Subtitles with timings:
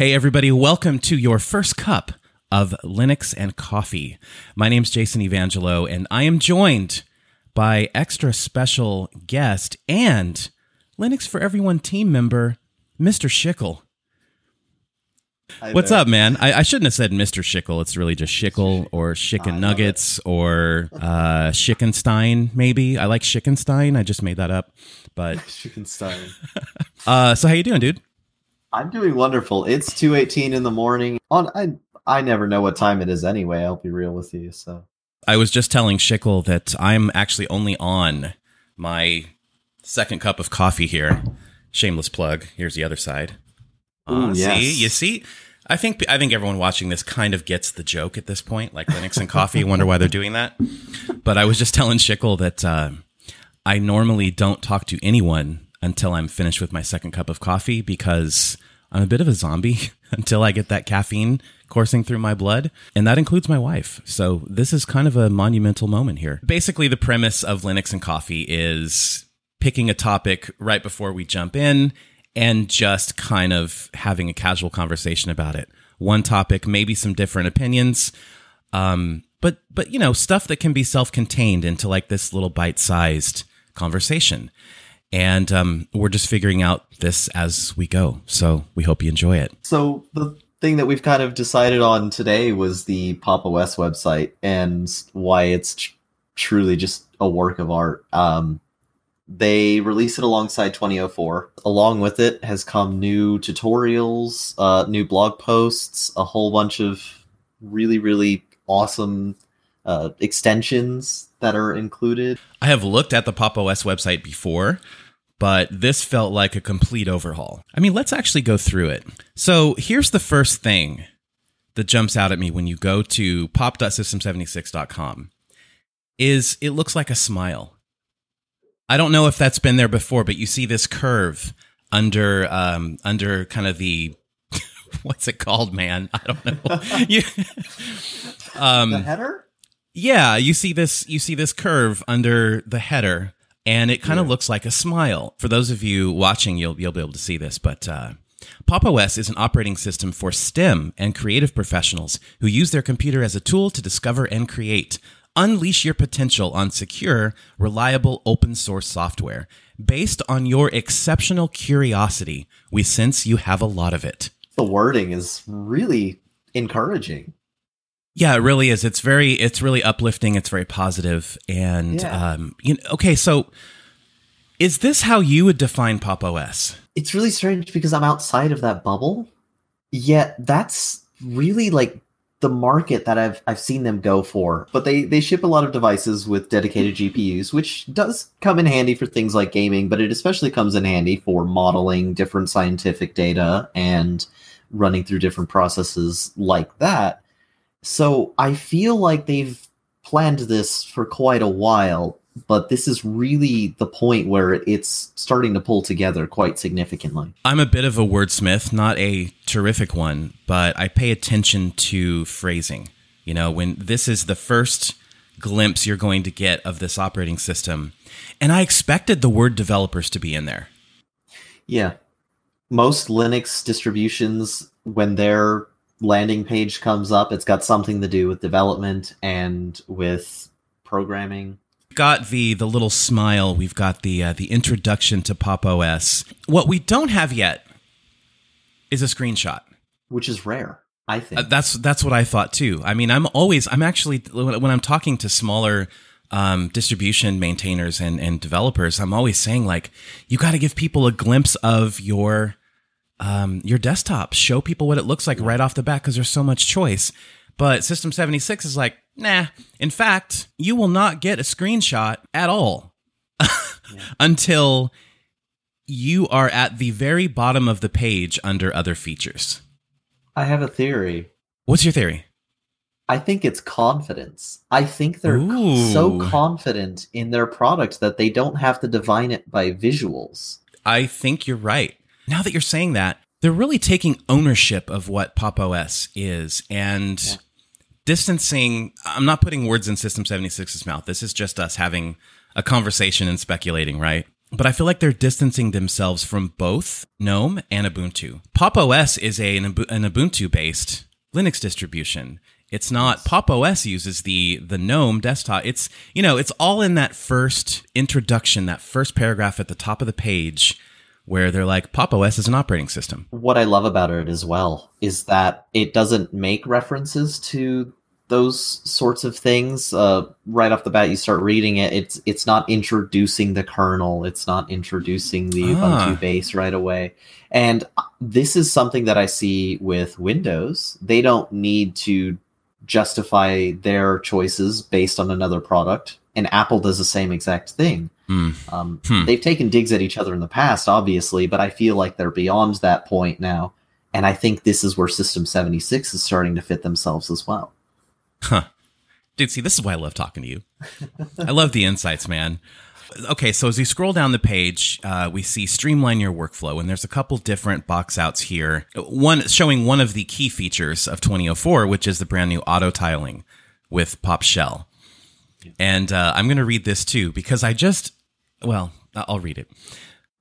[0.00, 2.12] Hey, everybody, welcome to your first cup
[2.50, 4.18] of Linux and coffee.
[4.56, 7.02] My name's Jason Evangelho, and I am joined
[7.52, 10.48] by extra special guest and
[10.98, 12.56] Linux for Everyone team member,
[12.98, 13.28] Mr.
[13.28, 13.82] Schickel.
[15.60, 15.98] Hi What's there.
[15.98, 16.38] up, man?
[16.40, 17.42] I, I shouldn't have said Mr.
[17.42, 17.82] Schickel.
[17.82, 22.96] It's really just Schickel or Chicken love Nuggets or uh, Schickenstein, maybe.
[22.96, 23.98] I like Schickenstein.
[23.98, 24.72] I just made that up.
[25.14, 26.32] But Schickenstein.
[27.06, 28.00] uh, so how you doing, dude?
[28.72, 29.64] I'm doing wonderful.
[29.64, 31.18] It's 2:18 in the morning.
[31.30, 31.72] On I
[32.06, 33.62] I never know what time it is anyway.
[33.64, 34.52] I'll be real with you.
[34.52, 34.84] So
[35.26, 38.34] I was just telling Schickel that I'm actually only on
[38.76, 39.26] my
[39.82, 41.22] second cup of coffee here.
[41.70, 42.44] Shameless plug.
[42.56, 43.32] Here's the other side.
[44.10, 44.58] Ooh, Uh, yes.
[44.60, 45.24] See, you see.
[45.66, 48.74] I think I think everyone watching this kind of gets the joke at this point,
[48.74, 49.62] like Linux and coffee.
[49.62, 50.54] Wonder why they're doing that.
[51.22, 52.90] But I was just telling Schickel that uh,
[53.64, 57.80] I normally don't talk to anyone until I'm finished with my second cup of coffee
[57.80, 58.56] because
[58.92, 59.78] I'm a bit of a zombie
[60.10, 62.70] until I get that caffeine coursing through my blood.
[62.94, 64.00] And that includes my wife.
[64.04, 66.40] So this is kind of a monumental moment here.
[66.44, 69.26] Basically, the premise of Linux and coffee is
[69.60, 71.92] picking a topic right before we jump in
[72.34, 75.68] and just kind of having a casual conversation about it.
[75.98, 78.12] One topic, maybe some different opinions.
[78.72, 83.44] Um, but but you know, stuff that can be self-contained into like this little bite-sized
[83.74, 84.50] conversation.
[85.12, 88.20] And um, we're just figuring out this as we go.
[88.26, 89.52] So we hope you enjoy it.
[89.62, 94.32] so the thing that we've kind of decided on today was the Pop OS website
[94.42, 95.94] and why it's tr-
[96.34, 98.04] truly just a work of art.
[98.12, 98.60] Um,
[99.26, 101.50] they release it alongside 2004.
[101.64, 107.02] Along with it has come new tutorials, uh, new blog posts, a whole bunch of
[107.60, 109.36] really really awesome
[109.86, 112.38] uh, extensions that are included.
[112.60, 114.80] I have looked at the Pop OS website before,
[115.40, 117.64] but this felt like a complete overhaul.
[117.74, 119.04] I mean, let's actually go through it.
[119.34, 121.04] So here's the first thing
[121.74, 125.30] that jumps out at me when you go to pop.system76.com
[126.18, 127.74] is it looks like a smile.
[128.88, 131.54] I don't know if that's been there before, but you see this curve
[131.90, 134.14] under um, under kind of the
[135.02, 136.10] what's it called, man?
[136.12, 136.80] I don't know.
[137.08, 137.22] you,
[138.56, 139.46] um, the header?
[139.94, 143.32] yeah, you see this you see this curve under the header
[143.66, 144.30] and it kind of Yeah.
[144.30, 145.34] looks like a smile.
[145.38, 148.12] For those of you watching, you'll you'll be able to see this, but uh
[148.66, 153.22] Pop OS is an operating system for STEM and creative professionals who use their computer
[153.22, 154.98] as a tool to discover and create.
[155.36, 159.46] Unleash your potential on secure, reliable open source software.
[159.82, 164.30] Based on your exceptional curiosity, we sense you have a lot of it.
[164.56, 166.20] The wording is really
[166.54, 167.34] encouraging.
[168.20, 168.84] Yeah, it really is.
[168.84, 170.34] It's very, it's really uplifting.
[170.34, 171.38] It's very positive.
[171.48, 172.32] And, Yeah.
[172.32, 173.46] um, you know, okay, so
[174.58, 176.76] is this how you would define Pop OS?
[176.94, 179.26] It's really strange because I'm outside of that bubble.
[179.90, 181.98] Yet that's really like
[182.40, 184.68] the market that I've I've seen them go for.
[184.70, 188.66] But they they ship a lot of devices with dedicated GPUs, which does come in
[188.66, 193.14] handy for things like gaming, but it especially comes in handy for modeling different scientific
[193.14, 194.26] data and
[194.70, 197.22] running through different processes like that.
[197.82, 199.66] So I feel like they've
[200.04, 205.54] planned this for quite a while, but this is really the point where it's starting
[205.54, 207.32] to pull together quite significantly.
[207.44, 212.24] I'm a bit of a wordsmith, not a terrific one, but I pay attention to
[212.24, 212.88] phrasing.
[213.24, 214.94] You know, when this is the first
[215.38, 217.92] glimpse you're going to get of this operating system,
[218.40, 220.68] and I expected the word developers to be in there.
[221.66, 221.94] Yeah.
[222.68, 225.66] Most Linux distributions, when their
[226.00, 230.48] landing page comes up, it's got something to do with development and with
[230.84, 231.58] programming.
[231.94, 233.54] got the the little smile.
[233.54, 236.24] We've got the uh, the introduction to Pop OS.
[236.46, 237.66] What we don't have yet
[238.90, 239.60] is a screenshot.
[240.08, 241.40] which is rare, I think.
[241.40, 242.80] Uh, that's that's what I thought too.
[242.84, 245.88] I mean, I'm always I'm actually when when I'm talking to smaller
[246.32, 249.90] um, distribution maintainers and and developers, I'm always saying like
[250.28, 252.56] you got to give people a glimpse of your
[253.20, 254.32] um, your desktop.
[254.32, 257.12] Show people what it looks like right off the bat because there's so much choice.
[257.56, 259.46] But System 76 is like, nah.
[259.78, 262.94] In fact, you will not get a screenshot at all
[264.20, 264.92] until
[265.86, 269.60] you are at the very bottom of the page under other features.
[270.34, 271.30] I have a theory.
[271.66, 272.24] What's your theory?
[273.08, 274.60] I think it's confidence.
[274.70, 279.32] I think they're co- so confident in their product that they don't have to divine
[279.32, 280.58] it by visuals.
[280.86, 281.96] I think you're right.
[282.30, 287.20] Now that you're saying that, they're really taking ownership of what Pop OS is and
[287.22, 287.36] Yeah.
[288.06, 288.92] distancing.
[289.04, 291.04] I'm not putting words in System 76's mouth.
[291.06, 292.16] This is just us having
[292.56, 294.26] a conversation and speculating, right?
[294.52, 298.40] but I feel like they're distancing themselves from both GNOME and Ubuntu.
[298.52, 298.76] Pop!
[298.76, 302.40] OS is a, an, Ubuntu based Linux distribution.
[302.68, 303.48] It's not Pop!
[303.48, 305.64] OS uses the the GNOME desktop.
[305.64, 310.02] It's you know it's all in that first introduction, that first paragraph at the top
[310.02, 310.76] of the page,
[311.30, 312.12] where they're like Pop!
[312.12, 313.28] OS is an operating system.
[313.30, 317.92] What I love about it as well is that it doesn't make references to
[318.26, 322.46] those sorts of things uh, right off the bat you start reading it it's it's
[322.46, 325.74] not introducing the kernel it's not introducing the ah.
[325.74, 327.12] ubuntu base right away
[327.50, 327.82] and
[328.20, 332.38] this is something that i see with windows they don't need to
[332.86, 338.72] justify their choices based on another product and apple does the same exact thing mm.
[338.72, 339.26] Um, hmm.
[339.26, 342.30] they've taken digs at each other in the past obviously but i feel like they're
[342.30, 343.72] beyond that point now
[344.14, 347.72] and i think this is where system 76 is starting to fit themselves as well
[348.42, 348.64] Huh.
[349.36, 350.62] Dude, see, this is why I love talking to you.
[351.38, 352.58] I love the insights, man.
[353.28, 356.88] Okay, so as we scroll down the page, uh, we see streamline your workflow, and
[356.88, 358.86] there's a couple different box outs here.
[358.94, 362.90] One showing one of the key features of 2004, which is the brand new auto
[362.90, 363.44] tiling
[363.88, 364.86] with Pop Shell.
[365.78, 368.12] And uh, I'm going to read this too because I just,
[368.64, 369.70] well, I'll read it.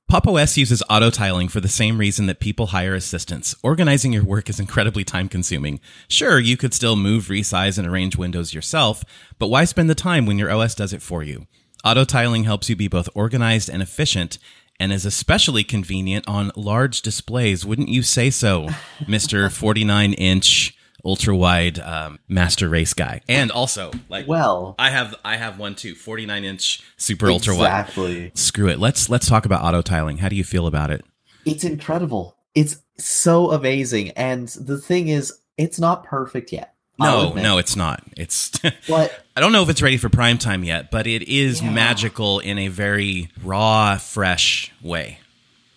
[0.07, 0.27] Pop!
[0.27, 3.55] OS uses auto tiling for the same reason that people hire assistants.
[3.61, 5.79] Organizing your work is incredibly time consuming.
[6.07, 9.05] Sure, you could still move, resize, and arrange windows yourself,
[9.37, 11.45] but why spend the time when your OS does it for you?
[11.85, 14.39] Auto tiling helps you be both organized and efficient
[14.79, 17.63] and is especially convenient on large displays.
[17.63, 18.69] Wouldn't you say so,
[19.01, 19.51] Mr.
[19.55, 23.21] 49 inch ultra wide um, master race guy.
[23.27, 27.81] And also, like, well, I have I have one too, 49 inch super ultra wide.
[27.81, 28.31] Exactly.
[28.35, 28.79] Screw it.
[28.79, 30.17] Let's let's talk about auto tiling.
[30.17, 31.03] How do you feel about it?
[31.45, 32.35] It's incredible.
[32.55, 34.11] It's so amazing.
[34.11, 36.73] And the thing is, it's not perfect yet.
[36.99, 38.03] No, no, it's not.
[38.17, 38.51] It's
[38.87, 41.71] but I don't know if it's ready for prime time yet, but it is yeah.
[41.71, 45.19] magical in a very raw, fresh way.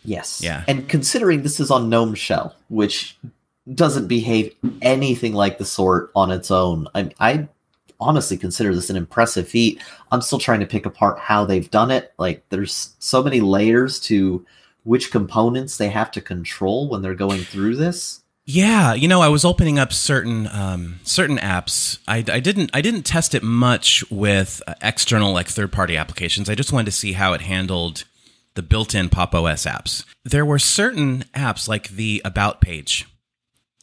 [0.05, 0.41] Yes.
[0.43, 0.65] Yeah.
[0.67, 3.17] And considering this is on GNOME Shell, which
[3.73, 6.89] doesn't behave anything like the sort on its own.
[6.95, 7.49] I, I
[8.01, 9.83] honestly consider this an impressive feat.
[10.11, 12.13] I'm still trying to pick apart how they've done it.
[12.19, 14.45] Like there's so many layers to
[14.85, 18.21] which components they have to control when they're going through this.
[18.45, 21.99] Yeah, you know, I was opening up certain um, certain apps.
[22.09, 26.51] I, I didn't I didn't test it much with uh, external like third party applications.
[26.51, 28.03] I just wanted to see how it handled
[28.55, 30.05] the built in Pop OS apps.
[30.25, 33.07] There were certain apps like the About page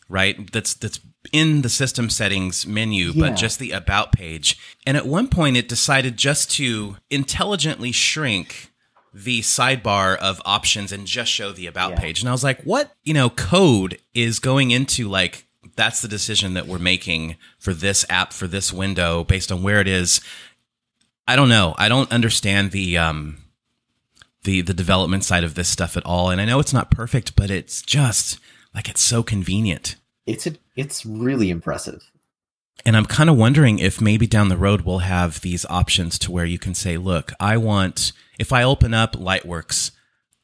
[0.10, 0.52] right?
[0.52, 1.00] That's that's
[1.32, 3.30] in the system settings menu, yeah.
[3.30, 4.58] but just the about page.
[4.86, 8.72] And at one point it decided just to intelligently shrink
[9.14, 12.00] the sidebar of options and just show the about yeah.
[12.00, 12.20] page.
[12.22, 15.46] And I was like, what, you know, code is going into like
[15.76, 19.80] that's the decision that we're making for this app for this window based on where
[19.80, 20.22] it is.
[21.28, 21.76] I don't know.
[21.78, 23.38] I don't understand the um
[24.44, 26.30] the the development side of this stuff at all.
[26.30, 28.40] And I know it's not perfect, but it's just
[28.74, 29.96] like it's so convenient.
[30.26, 32.12] It's a, it's really impressive.
[32.86, 36.32] And I'm kind of wondering if maybe down the road we'll have these options to
[36.32, 39.92] where you can say, look, I want, if I open up Lightworks,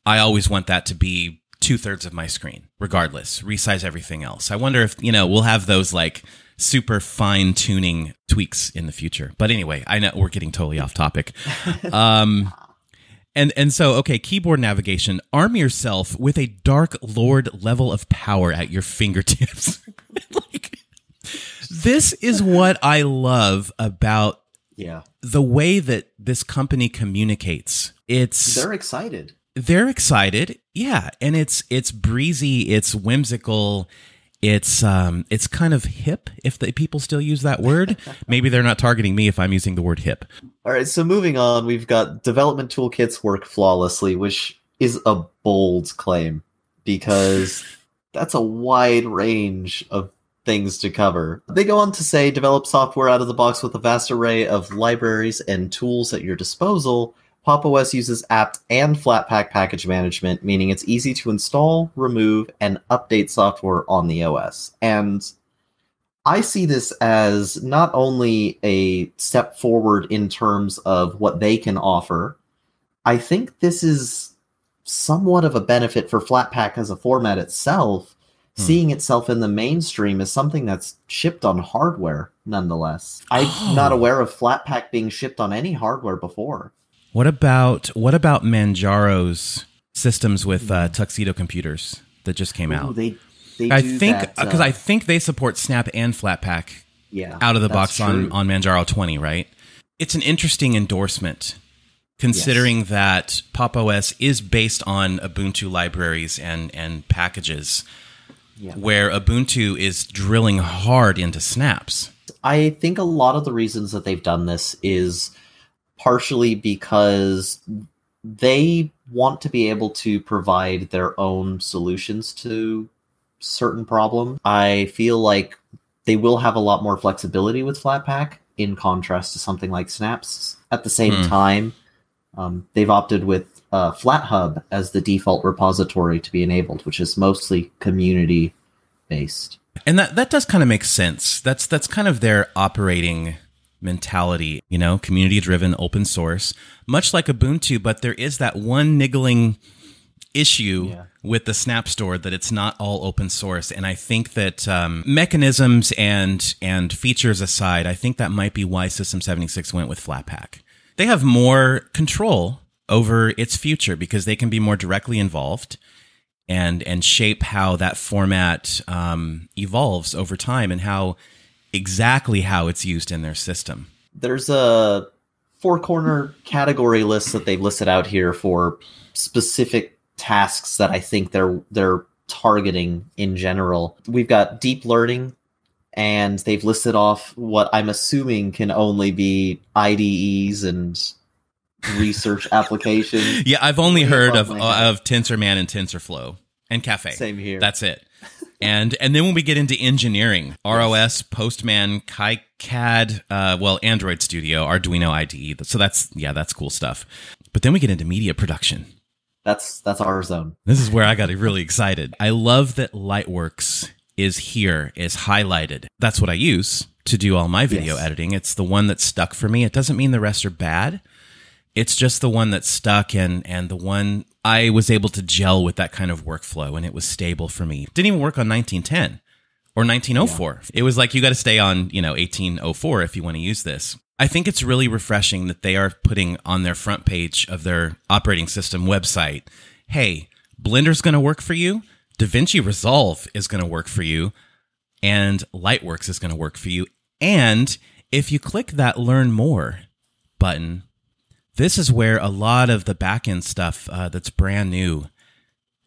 [0.06, 4.52] I always want that to be two thirds of my screen, regardless, resize everything else.
[4.52, 6.24] I wonder if, you know, we'll have those like
[6.58, 9.32] super fine tuning tweaks in the future.
[9.38, 11.32] But anyway, I know we're getting totally off topic.
[11.92, 12.54] Um,
[13.36, 15.20] and and so okay, keyboard navigation.
[15.34, 19.82] Arm yourself with a Dark Lord level of power at your fingertips.
[20.34, 20.80] like
[21.70, 24.42] this is what I love about
[24.76, 27.94] yeah the way that this company communicates.
[28.08, 29.34] It's they're excited.
[29.58, 33.90] They're excited, yeah, and it's it's breezy, it's whimsical,
[34.50, 37.98] it's um, it's kind of hip if the people still use that word.
[38.28, 40.26] Maybe they're not targeting me if I'm using the word hip.
[40.66, 45.96] All right, so moving on, we've got development toolkits work flawlessly, which is a bold
[45.98, 46.44] claim
[46.84, 47.64] because
[48.14, 50.12] that's a wide range of
[50.46, 51.42] things to cover.
[51.50, 54.48] They go on to say develop software out of the box with a vast array
[54.48, 57.64] of libraries and tools at your disposal Pop!
[57.64, 63.30] OS uses apt and Flatpak package management, meaning it's easy to install, remove, and update
[63.30, 64.72] software on the OS.
[64.82, 65.24] And
[66.26, 71.78] I see this as not only a step forward in terms of what they can
[71.78, 72.36] offer,
[73.06, 74.34] I think this is
[74.84, 78.16] somewhat of a benefit for Flatpak as a format itself,
[78.58, 78.64] hmm.
[78.64, 83.22] seeing itself in the mainstream as something that's shipped on hardware nonetheless.
[83.30, 83.74] I'm oh.
[83.76, 86.72] not aware of Flatpak being shipped on any hardware before.
[87.16, 92.96] What about what about Manjaro's systems with uh, Tuxedo computers that just came out?
[92.96, 93.16] they,
[93.58, 96.84] they I think because uh, I think they support Snap and Flatpak.
[97.12, 98.06] Yeah, out of the box true.
[98.06, 99.48] on on Manjaro 20, right?
[99.98, 101.56] It's an interesting endorsement
[102.20, 107.86] considering that Pop OS is based on Ubuntu libraries and, and packages,
[108.58, 108.74] Yeah.
[108.74, 112.12] where Ubuntu is drilling hard into snaps.
[112.44, 115.32] I think a lot of the reasons that they've done this is
[115.98, 117.62] partially because
[118.24, 122.90] they want to be able to provide their own solutions to
[123.40, 124.40] certain problem.
[124.44, 125.58] I feel like
[126.06, 130.58] they will have a lot more flexibility with Flatpak in contrast to something like Snaps.
[130.72, 131.30] At the same Hmm.
[131.30, 131.74] time,
[132.38, 137.18] um, they've opted with uh, FlatHub as the default repository to be enabled, which is
[137.18, 138.54] mostly community
[139.10, 139.60] based.
[139.86, 141.42] And that that does kind of make sense.
[141.42, 143.36] That's that's kind of their operating
[143.86, 146.54] mentality, you know, community driven, open source,
[146.88, 149.58] much like Ubuntu, but there is that one niggling
[150.34, 151.04] issue Yeah.
[151.24, 153.72] with the Snap Store that it's not all open source.
[153.72, 158.66] And I think that um, mechanisms and and features aside, I think that might be
[158.66, 160.60] why System 76 went with Flatpak.
[160.98, 165.78] They have more control over its future because they can be more directly involved
[166.48, 171.16] and and shape how that format um, evolves over time and how
[171.76, 173.88] exactly how it's used in their system.
[174.14, 175.08] there's a
[175.60, 178.78] four corner category list that they've listed out here for
[179.14, 183.98] specific tasks that I think they're they're targeting in general.
[184.08, 185.36] We've got deep learning
[185.94, 191.00] and they've listed off what I'm assuming can only be IDEs and
[191.98, 193.46] research applications.
[193.46, 196.38] Yeah, I've only heard of of TensorMan and TensorFlow
[196.70, 197.12] and Caffe.
[197.12, 197.60] Same here.
[197.60, 198.05] That's it.
[198.62, 204.66] And and then when we get into engineering, ROS, Postman, KiCad, uh, well, Android Studio,
[204.66, 205.66] Arduino IDE.
[205.66, 207.06] So that's yeah, that's cool stuff.
[207.54, 208.86] But then we get into media production.
[209.44, 210.56] that's that's our zone.
[210.66, 212.14] This is where I got really excited.
[212.20, 215.88] I love that Lightworks is here, is highlighted.
[216.00, 218.04] That's what I use to do all my video Yes.
[218.06, 218.32] editing.
[218.32, 219.64] It's the one that stuck for me.
[219.64, 221.02] It doesn't mean the rest are bad.
[221.76, 225.64] It's just the one that stuck and and the one I was able to gel
[225.64, 227.88] with that kind of workflow and it was stable for me.
[227.94, 229.20] Didn't even work on 1910
[229.76, 230.62] or 1904.
[230.74, 233.42] It was like you got to stay on, you know, 1804 if you want to
[233.42, 233.98] use this.
[234.18, 237.98] I think it's really refreshing that they are putting on their front page of their
[238.10, 239.44] operating system website,
[239.88, 240.30] "Hey,
[240.62, 241.84] Blender's going to work for you,
[242.18, 244.32] DaVinci Resolve is going to work for you,
[245.04, 246.88] and Lightworks is going to work for you."
[247.20, 247.78] And
[248.10, 249.82] if you click that learn more
[250.40, 250.84] button,
[251.56, 255.06] this is where a lot of the backend stuff uh, that's brand new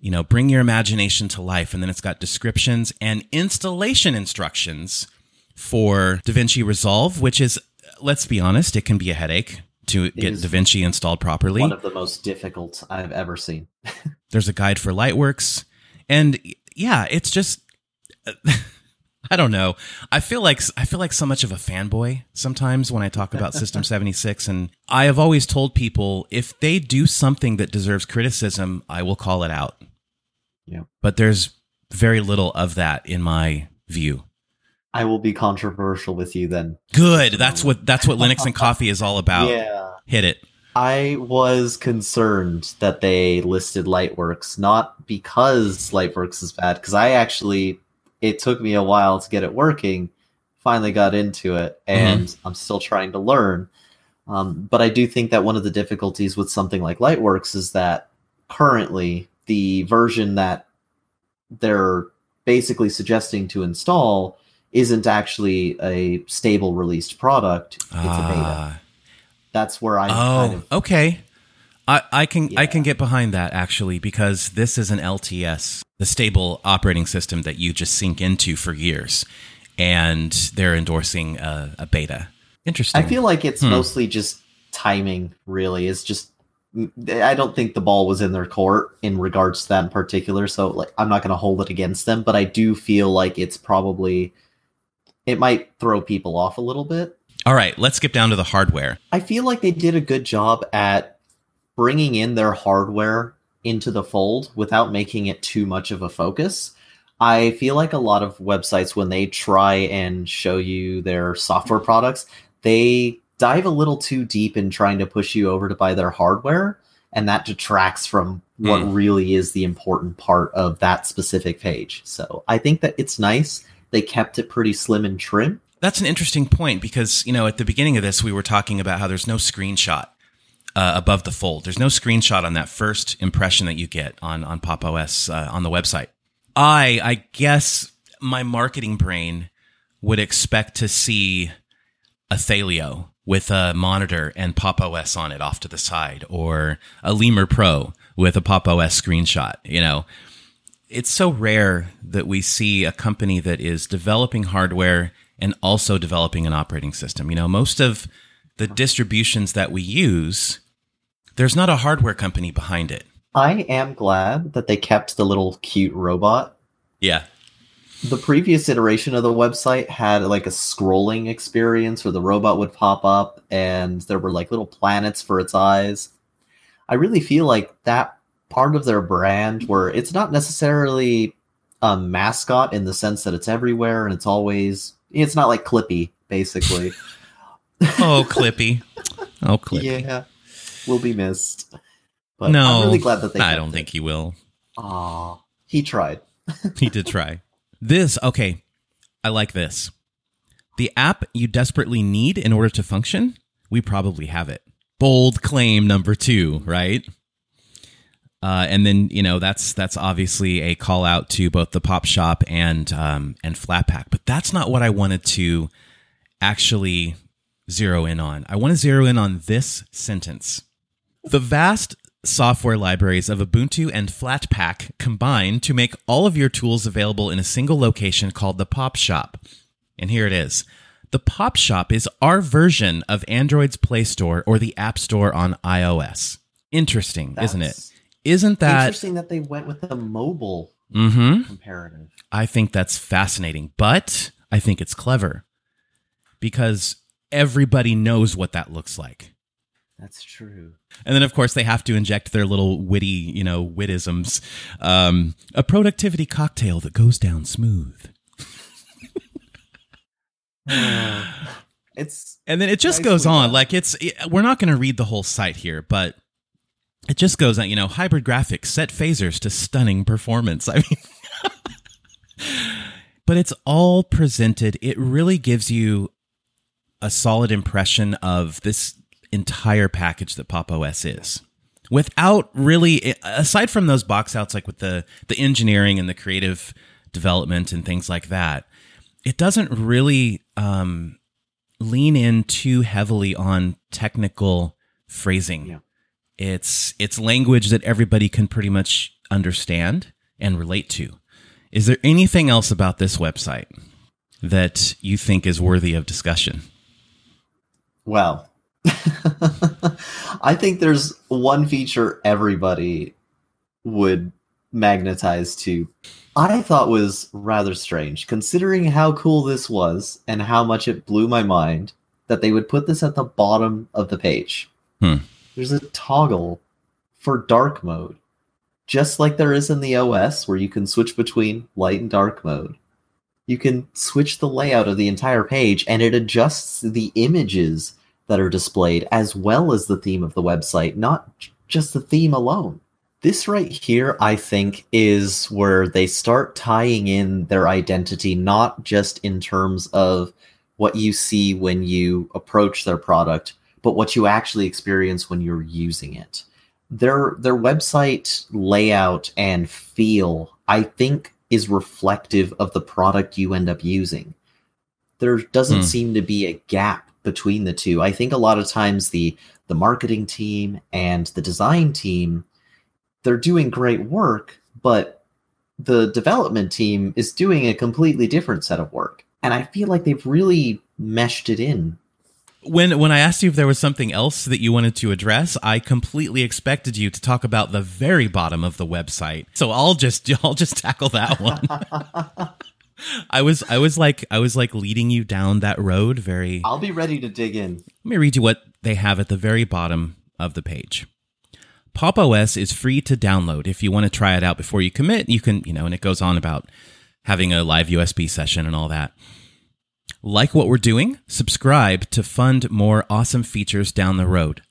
[0.01, 1.75] you know, bring your imagination to life.
[1.75, 5.09] And then it's got descriptions and installation instructions
[5.57, 7.59] for DaVinci Resolve, which is,
[8.01, 11.63] let's be honest, it can be a headache to get DaVinci installed properly.
[11.63, 13.69] One of the most difficult I've ever seen.
[14.31, 15.65] There's a guide for Lightworks.
[16.09, 16.39] And
[16.77, 17.61] yeah, it's just,
[19.31, 19.77] I don't know.
[20.11, 23.35] I feel like I feel like so much of a fanboy sometimes when I talk
[23.35, 28.05] about System 76 and I have always told people if they do something that deserves
[28.05, 29.83] criticism, I will call it out.
[30.67, 30.83] Yeah.
[31.03, 31.51] But there's
[31.93, 34.25] very little of that in my view.
[34.95, 36.79] I will be controversial with you then.
[36.93, 37.35] Good.
[37.35, 39.49] That's what that's what Linux and coffee is all about.
[39.59, 39.91] Yeah.
[40.07, 40.39] Hit it.
[40.75, 47.81] I was concerned that they listed Lightworks, not because Lightworks is bad, because I actually,
[48.21, 50.11] it took me a while to get it working,
[50.59, 53.69] finally got into it, and I'm still trying to learn.
[54.27, 57.73] Um, but I do think that one of the difficulties with something like Lightworks is
[57.73, 58.11] that
[58.49, 60.67] currently the version that
[61.51, 62.07] they're
[62.45, 64.39] basically suggesting to install
[64.73, 68.05] isn't actually a stable released product, it's a beta.
[68.05, 68.81] Ah.
[69.53, 70.15] That's where I'm Oh,
[70.49, 71.21] kind of okay.
[71.89, 76.05] I, I can I can get behind that actually because this is an LTS, the
[76.07, 79.25] stable operating system that you just sink into for years,
[79.79, 82.29] and they're endorsing a, a beta.
[82.67, 83.03] Interesting.
[83.03, 83.71] I feel like it's Hmm.
[83.71, 84.41] mostly just
[84.71, 85.89] timing, really.
[85.89, 86.31] It's just
[87.11, 90.47] I don't think the ball was in their court in regards to that in particular.
[90.47, 93.57] So like I'm not gonna hold it against them, but I do feel like it's
[93.57, 94.35] probably
[95.25, 97.17] it might throw people off a little bit.
[97.47, 98.99] All right, let's skip down to the hardware.
[99.11, 101.18] I feel like they did a good job at
[101.79, 106.73] bringing in their hardware into the fold without making it too much of a focus.
[107.21, 111.79] I feel like a lot of websites, when they try and show you their software
[111.79, 112.27] products,
[112.63, 116.11] they dive a little too deep in trying to push you over to buy their
[116.11, 116.81] hardware,
[117.13, 118.93] and that detracts from what Hmm.
[118.93, 122.01] really is the important part of that specific page.
[122.03, 123.63] So I think that it's nice.
[123.93, 125.61] They kept it pretty slim and trim.
[125.81, 128.81] That's an interesting point because, you know, at the beginning of this, we were talking
[128.81, 130.07] about how there's no screenshot
[130.77, 131.65] uh, above the fold.
[131.65, 135.49] There's no screenshot on that first impression that you get on, on Pop OS uh,
[135.51, 136.09] on the website.
[136.55, 139.51] I, I guess my marketing brain
[140.01, 141.51] would expect to see
[142.31, 146.79] a Thelio with a monitor and Pop OS on it off to the side, or
[147.03, 149.55] a Lemur Pro with a Pop OS screenshot.
[149.65, 150.07] You know,
[150.89, 156.47] it's so rare that we see a company that is developing hardware and also developing
[156.47, 157.31] an operating system.
[157.31, 158.09] You know, most of
[158.59, 160.61] the distributions that we use,
[161.37, 163.05] there's not a hardware company behind it.
[163.35, 166.59] I am glad that they kept the little cute robot.
[167.01, 167.25] Yeah.
[168.05, 172.73] The previous iteration of the website had like a scrolling experience where the robot would
[172.73, 176.11] pop up and there were like little planets for its eyes.
[176.89, 181.37] I really feel like that part of their brand where it's not necessarily
[181.83, 186.11] a mascot in the sense that it's everywhere and it's always it's not like Clippy
[186.29, 186.93] basically.
[187.81, 188.83] oh, Clippy.
[189.43, 190.03] Oh, Clippy.
[190.03, 190.25] Yeah,
[190.87, 191.75] will be missed.
[192.39, 193.41] But no, I'm really glad that they.
[193.41, 193.73] I don't it.
[193.73, 194.35] think he will.
[194.77, 196.21] Aw, he tried.
[196.77, 197.43] he did try.
[197.81, 198.65] This okay.
[199.25, 199.91] I like this.
[200.77, 203.37] The app you desperately need in order to function.
[203.71, 204.63] We probably have it.
[204.99, 207.07] Bold claim number two, right?
[208.41, 212.05] Uh, and then you know that's that's obviously a call out to both the pop
[212.05, 215.69] shop and um, and Flatpak, but that's not what I wanted to
[216.41, 217.17] actually
[217.71, 218.45] zero in on.
[218.49, 220.63] I want to zero in on this sentence.
[221.25, 226.87] The vast software libraries of Ubuntu and Flatpak combine to make all of your tools
[226.87, 229.39] available in a single location called the Pop Shop.
[229.99, 230.65] And here it is.
[231.11, 235.57] The Pop Shop is our version of Android's Play Store or the App Store on
[235.65, 236.39] iOS.
[236.71, 237.91] Interesting, That's isn't it?
[238.25, 241.45] Isn't that interesting that they went with the mobile mm-hmm.
[241.45, 242.11] comparative?
[242.31, 245.47] I think that's fascinating, but I think it's clever
[246.41, 246.97] because
[247.33, 249.33] everybody knows what that looks like.
[249.99, 250.75] That's true.
[251.05, 254.41] And then, of course, they have to inject their little witty, you know, wittisms.
[254.81, 258.01] Um, a productivity cocktail that goes down smooth.
[261.97, 263.53] it's and then it just goes on done.
[263.53, 266.15] like it's it, we're not going to read the whole site here, but
[267.09, 267.69] it just goes on.
[267.69, 270.69] You know, hybrid graphics set phasers to stunning performance.
[270.69, 270.85] I mean,
[273.27, 274.79] but it's all presented.
[274.81, 276.13] It really gives you
[277.01, 278.95] a solid impression of this
[279.33, 281.43] entire package that Pop OS is.
[281.91, 286.75] Without really aside from those box outs like with the the engineering and the creative
[287.13, 288.67] development and things like that
[289.25, 291.19] it doesn't really um,
[291.81, 295.67] lean in too heavily on technical phrasing.
[295.67, 295.79] Yeah.
[296.37, 301.19] it's it's language that everybody can pretty much understand and relate to.
[301.73, 303.67] Is there anything else about this website
[304.43, 306.63] that you think is worthy of discussion
[308.09, 308.49] well
[310.41, 313.15] I think there's one feature everybody
[313.85, 314.33] would
[314.73, 315.89] magnetize to.
[316.37, 321.27] I thought was rather strange, considering how cool this was and how much it blew
[321.27, 321.93] my mind
[322.29, 324.71] that they would put this at the bottom of the page.
[325.01, 325.17] Hmm.
[325.57, 326.61] There's a toggle
[327.19, 328.17] for dark mode,
[328.87, 332.45] just like there is in the OS, where you can switch between light and dark
[332.45, 332.77] mode.
[333.47, 337.95] You can switch the layout of the entire page, and it adjusts the images
[338.29, 341.31] that are displayed, as well as the theme of the website, not
[341.67, 342.81] just the theme alone.
[343.21, 349.19] This right here, I think, is where they start tying in their identity, not just
[349.25, 350.33] in terms of
[350.77, 355.63] what you see when you approach their product, but what you actually experience when you're
[355.63, 356.45] using it.
[356.91, 363.69] Their their website layout and feel, I think, is reflective of the product you end
[363.69, 364.35] up using.
[365.19, 365.85] There doesn't mm.
[365.85, 368.01] seem to be a gap between the two.
[368.01, 369.37] I think a lot of times the
[369.67, 372.45] the marketing team and the design team
[373.23, 375.25] they're doing great work, but
[375.79, 379.25] the development team is doing a completely different set of work.
[379.43, 381.99] And I feel like they've really meshed it in.
[382.63, 385.59] When when I asked you if there was something else that you wanted to address,
[385.63, 389.47] I completely expected you to talk about the very bottom of the website.
[389.53, 391.61] So I'll just I'll just tackle that one.
[393.31, 396.79] I was I was like I was like leading you down that road very I'll
[396.79, 397.77] be ready to dig in.
[397.77, 401.07] Let me read you what they have at the very bottom of the page.
[401.95, 403.67] Pop OS is free to download.
[403.67, 405.93] If you want to try it out before you commit, you can, you know, and
[405.93, 406.69] it goes on about
[407.25, 409.13] having a live USB session and all that.
[410.23, 411.19] Like what we're doing?
[411.27, 414.63] Subscribe to fund more awesome features down the road.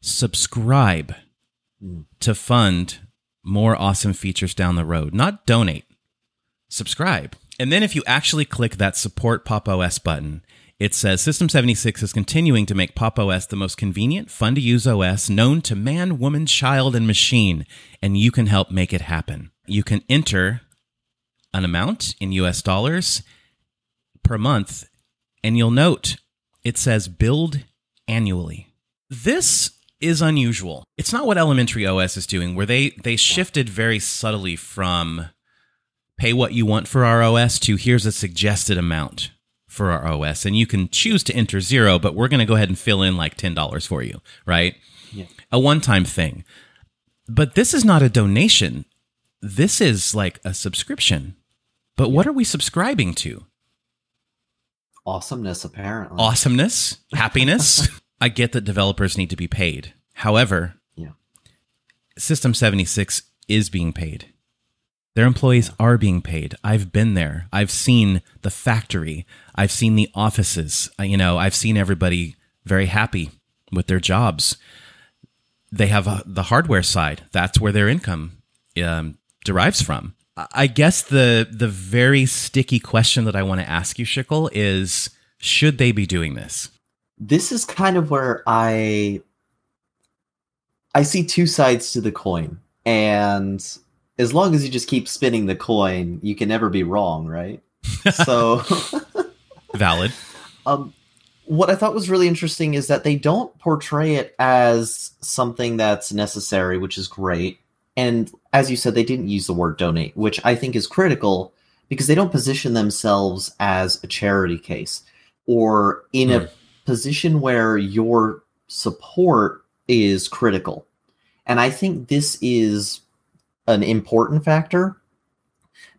[0.00, 1.14] Subscribe
[1.82, 2.04] mm.
[2.20, 2.98] to fund
[3.44, 5.84] more awesome features down the road, not donate.
[6.68, 7.36] Subscribe.
[7.58, 10.42] And then if you actually click that support Pop OS button,
[10.78, 14.60] it says System 76 is continuing to make Pop OS the most convenient, fun to
[14.60, 17.64] use OS known to man, woman, child, and machine,
[18.02, 19.50] and you can help make it happen.
[19.66, 20.60] You can enter
[21.54, 23.22] an amount in US dollars
[24.22, 24.86] per month,
[25.42, 26.16] and you'll note
[26.62, 27.60] it says billed
[28.06, 28.74] annually.
[29.08, 30.84] This is unusual.
[30.98, 35.30] It's not what Elementary OS is doing, where they they shifted very subtly from
[36.18, 39.30] pay what you want for our OS to here's a suggested amount
[39.68, 42.54] for our OS, and you can choose to enter zero, but we're going to go
[42.54, 44.74] ahead and fill in like ten dollars for you, right?
[45.12, 45.26] Yeah.
[45.52, 46.44] A one time thing.
[47.28, 48.84] But this is not a donation.
[49.42, 51.36] This is like a subscription.
[51.96, 53.46] But what are we subscribing to?
[55.04, 56.16] Awesomeness, apparently.
[56.18, 57.88] Awesomeness, happiness.
[58.20, 59.92] I get that developers need to be paid.
[60.14, 61.10] However, Yeah.
[62.18, 64.32] System 76 is being paid.
[65.16, 66.54] Their employees are being paid.
[66.62, 67.48] I've been there.
[67.50, 69.26] I've seen the factory.
[69.54, 70.90] I've seen the offices.
[71.00, 73.30] You know, I've seen everybody very happy
[73.72, 74.58] with their jobs.
[75.72, 77.22] They have uh the hardware side.
[77.32, 78.38] That's where their income
[78.82, 80.14] um, derives from.
[80.36, 85.08] I- guess the the very sticky question that I want to ask you, Schickel, is
[85.38, 86.68] should they be doing this?
[87.18, 89.22] this is kind of where I
[90.94, 92.60] I see two sides to the coin.
[92.84, 93.66] And
[94.18, 97.62] as long as you just keep spinning the coin, you can never be wrong, right?
[98.12, 98.62] so
[99.74, 100.12] Valid.
[100.64, 100.92] um
[101.44, 106.12] what I thought was really interesting is that they don't portray it as something that's
[106.12, 107.60] necessary, which is great.
[107.96, 111.52] And as you said, they didn't use the word donate, which I think is critical
[111.88, 115.02] because they don't position themselves as a charity case
[115.46, 116.48] or in a
[116.84, 120.84] position where your support is critical.
[121.46, 123.00] And I think this is
[123.66, 124.96] an important factor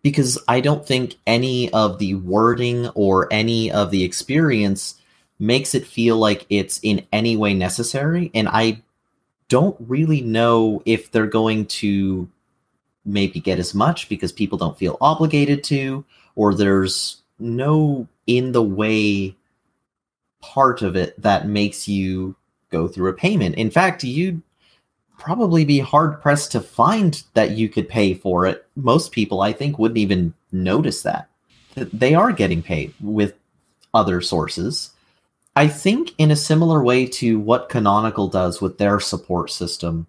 [0.02, 5.00] because I don't think any of the wording or any of the experience
[5.40, 8.32] makes it feel like it's in any way necessary.
[8.34, 8.82] And I
[9.50, 12.30] don't really know if they're going to
[13.06, 16.04] maybe get as much because people don't feel obligated to,
[16.36, 19.36] or there's no in the way
[20.42, 22.36] part of it that makes you
[22.70, 23.56] go through a payment.
[23.56, 24.42] In fact, you'd
[25.18, 28.66] probably be hard pressed to find that you could pay for it.
[28.76, 31.30] Most people, I think, wouldn't even notice that.
[31.76, 33.34] They are getting paid with
[33.94, 34.92] other sources.
[35.56, 40.08] I think, in a similar way to what Canonical does with their support system,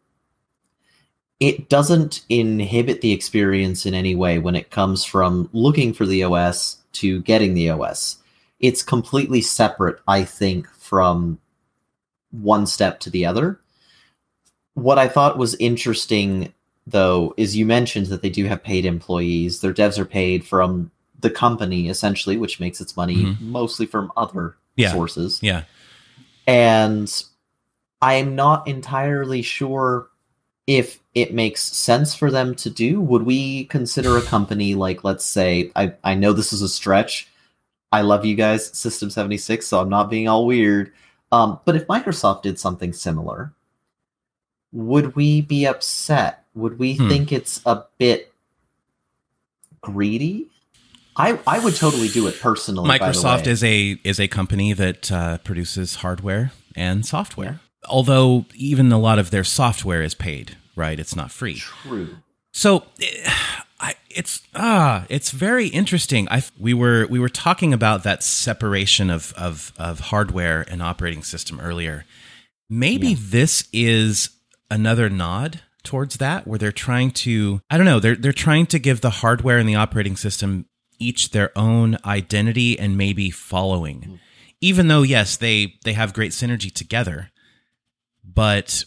[1.40, 6.24] it doesn't inhibit the experience in any way when it comes from looking for the
[6.24, 8.18] OS to getting the OS.
[8.60, 11.38] It's completely separate, I think, from
[12.30, 13.60] one step to the other.
[14.78, 16.52] What I thought was interesting,
[16.86, 19.60] though, is you mentioned that they do have paid employees.
[19.60, 23.40] Their devs are paid from the company, essentially, which makes its money Mhm.
[23.40, 24.92] mostly from other Yeah.
[24.92, 25.40] sources.
[25.42, 25.62] Yeah.
[26.46, 27.12] And
[28.00, 30.08] I'm not entirely sure
[30.68, 33.00] if it makes sense for them to do.
[33.00, 37.26] Would we consider a company like, let's say, I, I know this is a stretch.
[37.90, 40.92] I love you guys, System 76, so I'm not being all weird.
[41.32, 43.52] Um, but if Microsoft did something similar,
[44.72, 46.44] would we be upset?
[46.54, 47.08] Would we Hmm.
[47.08, 48.32] think it's a bit
[49.80, 50.46] greedy?
[51.16, 52.88] I, I would totally do it personally.
[52.98, 57.60] by the Microsoft is a is a company that uh, produces hardware and software.
[57.88, 60.98] Although even a lot of their software is paid, right?
[61.00, 61.56] It's not free.
[61.56, 62.18] true.
[62.52, 62.84] So
[63.80, 66.28] I, it's ah, it's very interesting.
[66.30, 71.22] I we were we were talking about that separation of of of hardware and operating
[71.24, 72.04] system earlier.
[72.70, 73.16] Maybe Yeah.
[73.20, 74.30] this is
[74.70, 78.78] another nod towards that, where they're trying to I don't know they're they're trying to
[78.78, 80.66] give the hardware and the operating system
[80.98, 84.18] each their own identity and maybe following.
[84.60, 87.30] Even though yes, they they have great synergy together,
[88.24, 88.84] but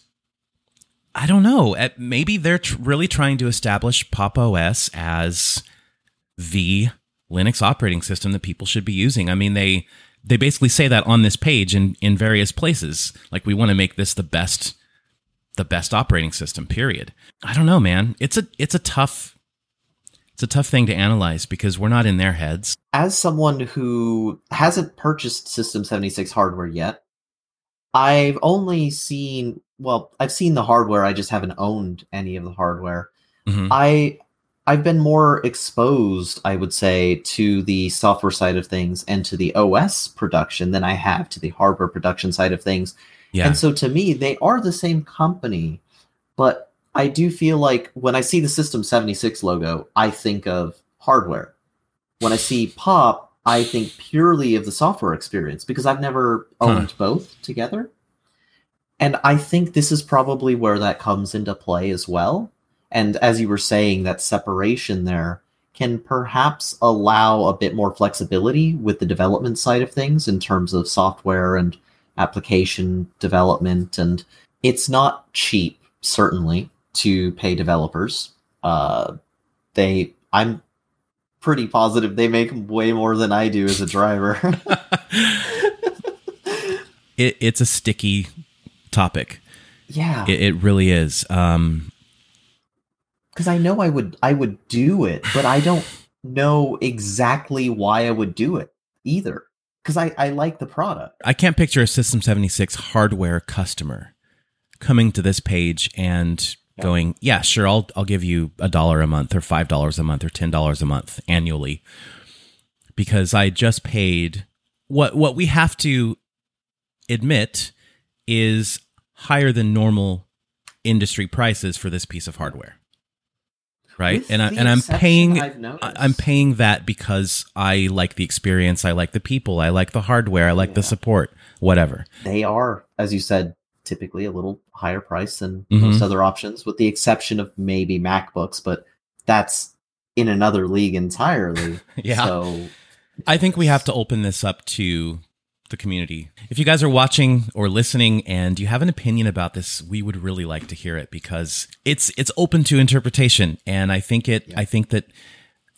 [1.13, 1.75] I don't know.
[1.75, 5.63] Uh, Maybe they're tr- really trying to establish Pop OS as
[6.37, 6.89] the
[7.31, 9.29] Linux operating system that people should be using.
[9.29, 9.87] I mean, they
[10.23, 13.13] they basically say that on this page in in various places.
[13.31, 14.75] Like we want to make this the best
[15.57, 16.65] the best operating system.
[16.67, 17.13] Period.
[17.43, 18.15] I don't know, man.
[18.19, 19.37] It's a it's a tough
[20.33, 22.75] it's a tough thing to analyze because we're not in their heads.
[22.93, 27.03] as someone who hasn't purchased System 76 hardware yet,
[27.93, 32.51] I've only seen, well, I've seen the hardware, I just haven't owned any of the
[32.53, 33.09] hardware.
[33.47, 33.67] Mhm.
[33.71, 34.19] I
[34.67, 39.35] I've been more exposed, I would say, to the software side of things and to
[39.35, 42.95] the OS production than I have to the hardware production side of things.
[43.31, 43.47] Yeah.
[43.47, 45.81] And so to me, they are the same company,
[46.35, 50.81] but I do feel like when I see the System 76 logo, I think of
[50.97, 51.53] hardware.
[52.19, 56.67] When I see Pop, I think purely of the software experience because I've never Huh.
[56.67, 57.89] owned both together.
[58.99, 62.51] And I think this is probably where that comes into play as well.
[62.91, 65.41] And as you were saying, that separation there
[65.73, 70.73] can perhaps allow a bit more flexibility with the development side of things in terms
[70.73, 71.77] of software and
[72.17, 74.23] application development, and
[74.63, 78.31] it's not cheap, certainly, to pay developers.
[78.63, 79.17] Uh,
[79.73, 80.61] they, I'm
[81.39, 84.39] pretty positive they make way more than I do as a driver.
[87.17, 88.27] it, it's a sticky
[88.91, 89.41] topic.
[89.87, 91.25] yeah, It, it really is.
[91.29, 91.91] Um,
[93.31, 95.85] because I know I would I would do it, but I don't
[96.23, 99.45] know exactly why I would do it either.
[99.83, 101.15] Because I, I like the product.
[101.25, 104.13] I can't picture a System 76 hardware customer
[104.79, 106.83] coming to this page and Yeah.
[106.83, 110.03] going, "Yeah, sure, I'll I'll give you a dollar a month or five dollars a
[110.03, 111.83] month or ten dollars a month annually,"
[112.95, 114.45] because I just paid
[114.87, 116.17] what what we have to
[117.09, 117.71] admit
[118.27, 118.79] is
[119.13, 120.27] higher than normal
[120.83, 122.77] industry prices for this piece of hardware,
[123.97, 124.19] right?
[124.21, 125.83] With and I, and I'm paying I've noticed.
[125.83, 129.91] I- I'm paying that because I like the experience, I like the people, I like
[129.91, 132.05] the hardware, I like the support, whatever.
[132.23, 135.81] They are, as you said, typically a little higher price than Mhm.
[135.81, 138.85] most other options, with the exception of maybe MacBooks, but
[139.25, 139.75] that's
[140.15, 141.79] in another league entirely.
[142.03, 142.25] Yeah.
[142.25, 142.67] So
[143.27, 145.19] I think we have to open this up to
[145.71, 146.29] the community.
[146.49, 150.01] If you guys are watching or listening and you have an opinion about this, we
[150.01, 154.29] would really like to hear it because it's it's open to interpretation and I think
[154.29, 154.59] it Yeah.
[154.59, 155.05] I think that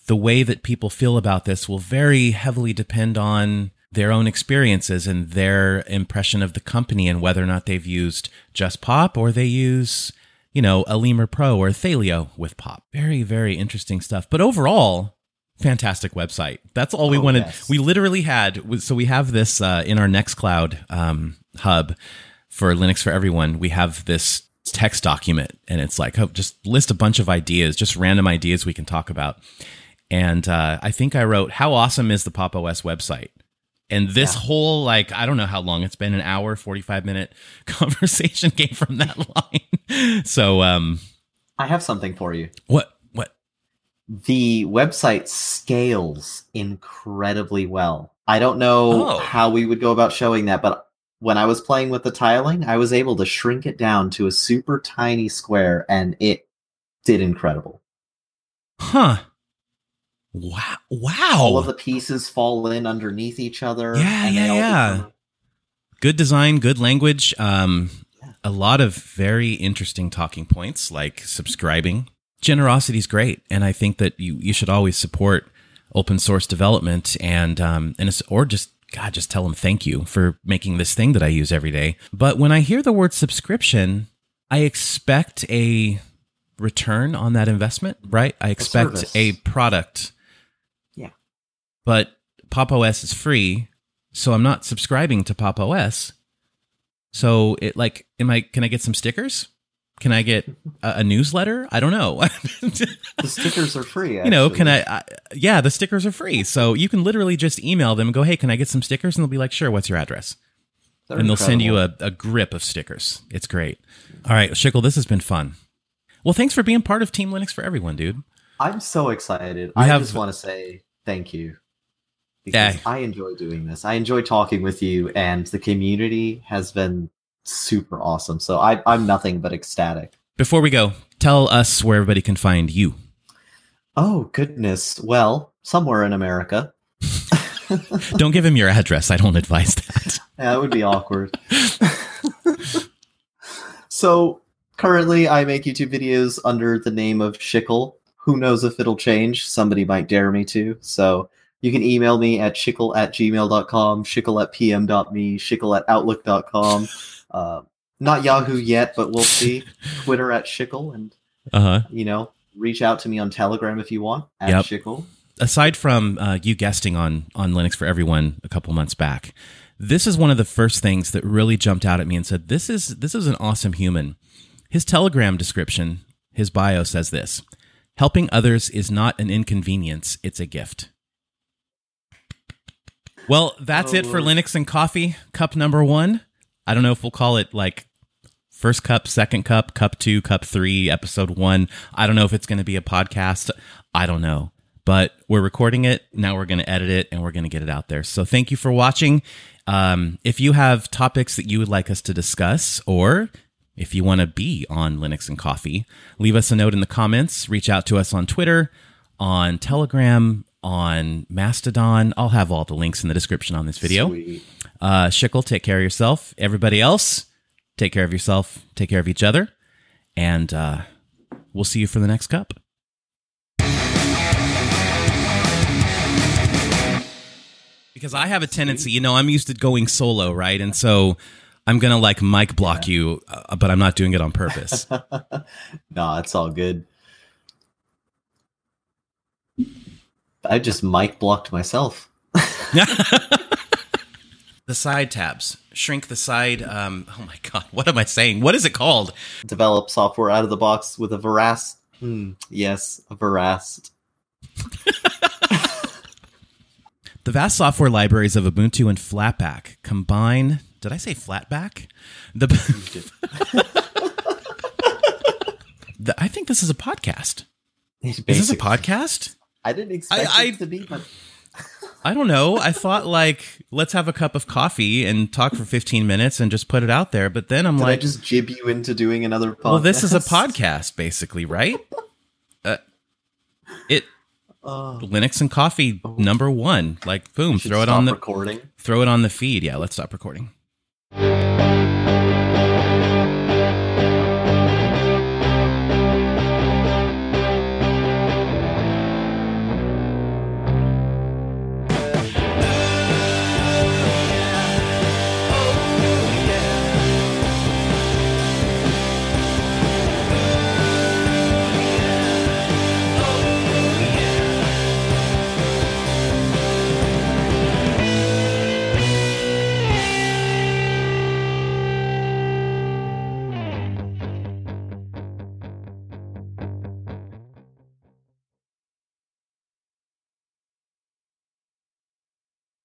[0.08, 5.08] the way that people feel about this will very heavily depend on their own experiences
[5.08, 9.32] and their impression of the company and whether or not they've used just pop or
[9.32, 10.12] they use
[10.52, 14.42] you know a lemur pro or a thelio with pop very very interesting stuff but
[14.42, 15.13] overall
[15.60, 16.60] fantastic website.
[16.74, 17.46] That's all we Oh, wanted.
[17.46, 17.70] yes.
[17.70, 21.96] we literally had so we have this uh, in our nextcloud um, hub
[22.50, 23.60] for linux for everyone.
[23.60, 27.76] We have this text document and it's like oh, just list a bunch of ideas
[27.76, 29.38] just random ideas we can talk about.
[30.10, 33.30] And uh, i think i wrote how awesome is the pop os website?
[33.90, 34.42] And this Yeah.
[34.42, 37.34] whole like i don't know how long it's been an hour 45 minute
[37.66, 40.24] conversation came from that line.
[40.26, 41.00] So um
[41.60, 42.50] I have something for you.
[42.68, 42.93] what
[44.26, 48.14] The website scales incredibly well.
[48.28, 49.18] I don't know Oh.
[49.20, 50.88] how we would go about showing that, but
[51.20, 54.28] when I was playing with the tiling, I was able to shrink it down to
[54.28, 56.48] a super tiny square and it
[57.06, 57.82] did incredible.
[58.80, 59.18] huh
[60.34, 63.96] wow wow All of the pieces fall in underneath each other.
[63.96, 64.94] Yeah, and they yeah, all yeah.
[64.98, 65.12] become-
[66.02, 67.34] good design, good language.
[67.40, 67.90] Um,
[68.22, 68.34] Yeah.
[68.44, 72.10] a lot of very interesting talking points like subscribing.
[72.44, 75.48] Generosity is great, and I think that you you should always support
[75.96, 80.04] open source development and um and it's, or just God, just tell them thank you
[80.06, 81.98] for making this thing that I use every day.
[82.12, 84.08] But when I hear the word subscription,
[84.52, 86.00] I expect a
[86.60, 88.36] return on that investment, right?
[88.40, 89.16] I expect service.
[89.16, 90.12] a product.
[90.96, 91.10] Yeah.
[91.86, 92.12] But
[92.52, 93.70] Pop OS is free,
[94.12, 96.14] so I'm not subscribing to Pop OS.
[97.12, 98.42] So it like, am I?
[98.42, 99.48] Can I get some stickers?
[100.04, 100.50] Can I get
[100.84, 101.66] a, a newsletter?
[101.72, 102.22] I don't know.
[102.62, 104.16] The stickers are free.
[104.24, 105.04] you know, can I, I?
[105.34, 108.36] Yeah, the stickers are free, so you can literally just email them and go, "Hey,
[108.36, 110.36] can I get some stickers?" And they'll be like, "Sure, what's your address?"
[111.08, 113.22] They're and they'll send you a, a grip of stickers.
[113.32, 113.80] It's great.
[114.26, 115.54] All right, Shickle, this has been fun.
[116.26, 118.22] Well, thanks for being part of Team Linux for Everyone, dude.
[118.60, 119.70] I'm so excited.
[119.74, 121.56] We I have- just want to say thank you.
[122.44, 122.82] Because Yeah.
[122.86, 123.86] I enjoy doing this.
[123.86, 127.10] I enjoy talking with you, and the community has been
[127.44, 128.40] super awesome.
[128.40, 130.14] So I, I'm nothing but ecstatic.
[130.38, 132.96] Before we go, tell us where everybody can find you.
[133.96, 135.00] Oh, goodness.
[135.00, 136.74] Well, somewhere in America.
[138.18, 139.12] Don't give him your address.
[139.12, 140.20] I don't advise that.
[140.36, 141.38] That would be awkward.
[143.88, 144.42] so
[144.78, 147.94] currently, I make YouTube videos under the name of Shickle.
[148.18, 149.48] Who knows if it'll change?
[149.48, 150.76] Somebody might dare me to.
[150.82, 151.30] So
[151.62, 156.88] you can email me at shickle at gmail.com, shickle at pm.me, shickle at outlook.com.
[157.34, 157.62] Uh,
[158.00, 159.64] not Yahoo yet, but we'll see.
[160.04, 161.16] Twitter at shickle, and,
[161.52, 161.82] Uh huh.
[161.90, 164.66] you know, reach out to me on Telegram if you want, at Yep.
[164.66, 165.06] shickle.
[165.40, 169.34] aside from uh, you guesting on on Linux for Everyone a couple months back,
[169.80, 172.48] this is one of the first things that really jumped out at me and said,
[172.50, 174.16] "This is this is an awesome human."
[174.70, 176.02] His Telegram description,
[176.34, 177.42] his bio says this:
[177.98, 180.90] "Helping others is not an inconvenience; it's a gift."
[183.30, 186.22] Well, that's Oh, it for Linux and Coffee, cup number one.
[186.66, 187.88] I don't know if we'll call it like
[188.50, 191.68] first cup, second cup, cup two, cup three, episode one.
[191.94, 193.50] I don't know if it's going to be a podcast.
[193.94, 194.52] I don't know.
[194.86, 196.04] But we're recording it.
[196.12, 198.04] Now we're going to edit it and we're going to get it out there.
[198.04, 199.22] So thank you for watching.
[199.66, 203.30] Um, if you have topics that you would like us to discuss, or
[203.78, 205.86] if you want to be on Linux and Coffee,
[206.20, 207.48] leave us a note in the comments.
[207.48, 208.72] Reach out to us on Twitter,
[209.20, 212.14] on Telegram, on Mastodon.
[212.18, 214.10] I'll have all the links in the description on this video.
[214.10, 214.44] Sweet.
[214.84, 216.34] Uh, Shickle, take care of yourself.
[216.38, 217.28] Everybody else,
[217.78, 218.66] take care of yourself.
[218.76, 219.48] Take care of each other.
[220.18, 220.82] And uh,
[221.54, 222.54] we'll see you for the next cup.
[227.94, 230.60] Because I have a tendency, you know, I'm used to going solo, right?
[230.60, 231.16] And so
[231.66, 234.86] I'm going to like mic block you, uh, but I'm not doing it on purpose.
[235.90, 236.86] no, it's all good.
[240.44, 242.10] I just mic blocked myself.
[244.66, 245.58] the side tabs.
[245.74, 248.42] Shrink the side um oh my god what am i saying?
[248.42, 249.14] What is it called?
[249.46, 251.78] Develop software out of the box with a Verast.
[252.00, 253.92] Hmm, yes, a Verast.
[257.24, 261.88] the vast software libraries of ubuntu and flatpak combine did i say flatback
[262.36, 262.48] the,
[266.00, 267.46] the i think this is a podcast.
[268.02, 269.36] Is this a podcast?
[269.64, 271.02] I didn't expect I- it to be, but
[272.06, 272.58] I don't know.
[272.58, 276.52] I thought like let's have a cup of coffee and talk for 15 minutes and
[276.52, 277.30] just put it out there.
[277.30, 279.64] But then I'm did I just jib you into doing another podcast?
[279.64, 281.78] well, this is a podcast basically, right?
[282.66, 282.78] Uh,
[283.90, 284.06] it
[284.64, 286.98] Oh, Linux and coffee number one.
[287.06, 288.62] Like boom, throw it on the recording.
[288.78, 289.64] throw it on the feed.
[289.64, 290.52] Yeah, let's stop recording.